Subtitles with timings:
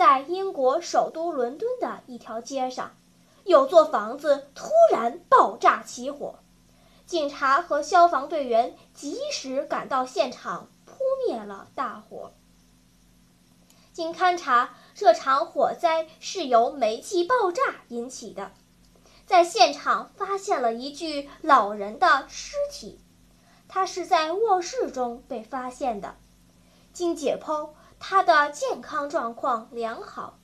[0.00, 2.96] 在英国首都伦敦的一条街上。
[3.44, 6.38] 有座房子突然爆炸起火，
[7.04, 10.94] 警察和消防队员及时赶到现场，扑
[11.28, 12.32] 灭了大火。
[13.92, 18.52] 经勘查，这场火灾是由煤气爆炸引起的。
[19.26, 22.98] 在现场发现了一具老人的尸体，
[23.68, 26.16] 他是在卧室中被发现的。
[26.94, 27.68] 经解剖，
[28.00, 30.40] 他的健康状况良好，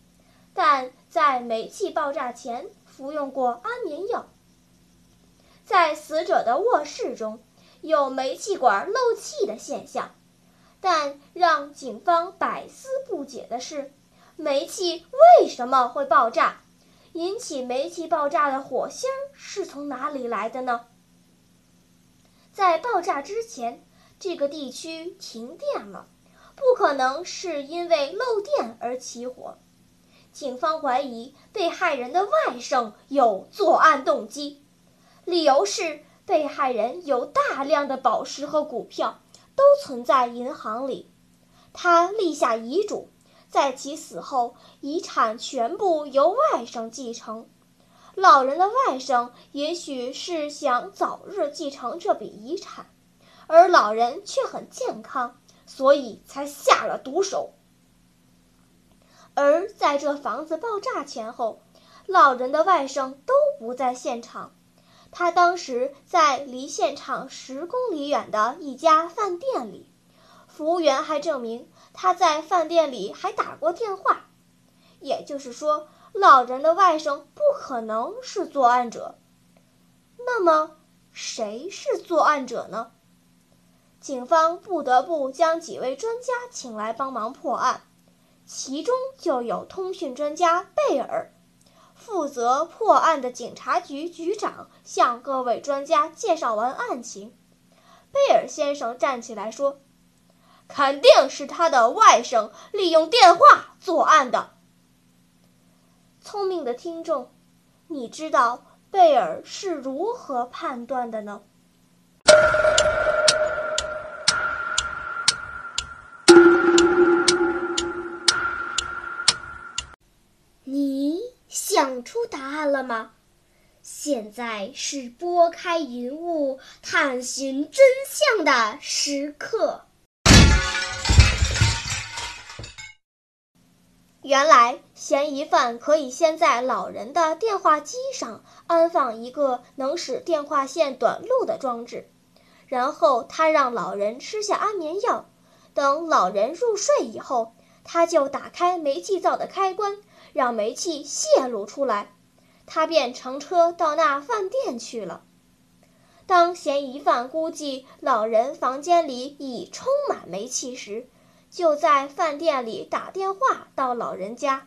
[0.54, 2.70] 但在煤气爆炸前。
[2.84, 4.24] 服用过安眠药，
[5.66, 7.42] 在死者的卧室中
[7.82, 10.14] 有煤气管漏气的现象，
[10.80, 13.92] 但让警方百思不解的是，
[14.36, 15.04] 煤气
[15.40, 16.62] 为什么会爆炸？
[17.12, 20.86] 引起煤气爆炸的火星是从哪里来的呢？
[22.50, 23.84] 在爆炸之前，
[24.18, 26.08] 这个地区停电了，
[26.56, 29.58] 不可能是因为漏电而起火。
[30.32, 34.64] 警方怀疑被害人的外甥有作案动机，
[35.24, 39.20] 理由是被害人有大量的宝石和股票
[39.54, 41.10] 都存在银行里，
[41.72, 43.08] 他立下遗嘱，
[43.48, 47.48] 在其死后遗产全部由外甥继承。
[48.14, 52.90] 老人的外甥也许是想早日继承这笔遗产，
[53.46, 57.52] 而老人却很健康，所以才下了毒手。
[59.34, 61.60] 而在这房子爆炸前后，
[62.06, 64.52] 老人的外甥都不在现场。
[65.10, 69.90] 他当时在离现场十公里远的一家饭店里，
[70.46, 74.26] 服务员还证明他在饭店里还打过电话。
[75.00, 79.16] 也就是说，老人的外甥不可能是作案者。
[80.18, 80.76] 那么，
[81.12, 82.92] 谁是作案者呢？
[84.06, 87.80] 警方不得不将几位专家请来帮忙破案。
[88.44, 91.32] 其中就有通讯专家贝尔，
[91.96, 97.36] 负责破案的警察局局长向各位专家介绍完案情。
[98.12, 99.80] 贝尔先生站起来说
[100.68, 104.50] ：“肯定是他的外甥利用电话作案的。”
[106.22, 107.32] 聪明的听众，
[107.88, 111.42] 你知道贝尔是如何判断的呢？
[122.56, 123.10] 案了吗？
[123.82, 129.82] 现在是拨开云雾探寻真相的时刻。
[134.22, 142.08] 原来，嫌疑犯可以先在老人的电话机上安放一个能使电话线短路的装置，
[142.66, 145.28] 然后他让老人吃下安眠药，
[145.74, 149.98] 等老人入睡以后，他就打开煤气灶的开关。
[150.32, 152.12] 让煤气泄露出来，
[152.66, 155.22] 他便乘车到那饭店去了。
[156.26, 161.08] 当嫌疑犯估计老人房间里已充满煤气时，
[161.50, 164.66] 就在饭店里打电话到老人家。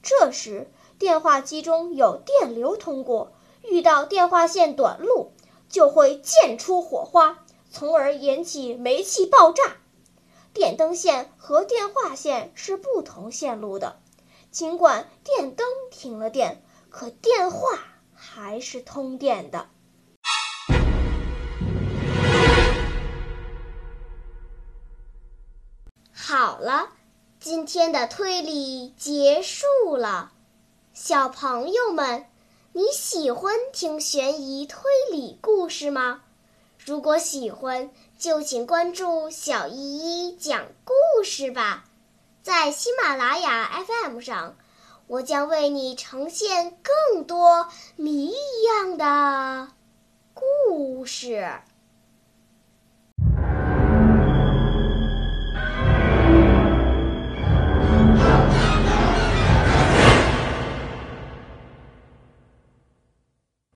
[0.00, 3.32] 这时，电话机中有电流通过，
[3.64, 5.32] 遇到电话线短路，
[5.68, 9.78] 就会溅出火花，从而引起煤气爆炸。
[10.54, 13.98] 电灯线和电话线是不同线路的。
[14.50, 17.78] 尽管电灯停了电，可电话
[18.14, 19.68] 还是通电的。
[26.12, 26.90] 好了，
[27.40, 30.32] 今天的推理结束了。
[30.92, 32.26] 小朋友们，
[32.72, 36.22] 你喜欢听悬疑推理故事吗？
[36.84, 41.84] 如果喜欢，就请关注小依依讲故事吧。
[42.42, 44.56] 在喜马拉雅 FM 上，
[45.08, 47.66] 我将为你呈现更多
[47.96, 49.72] 谜一样的
[50.34, 51.50] 故事。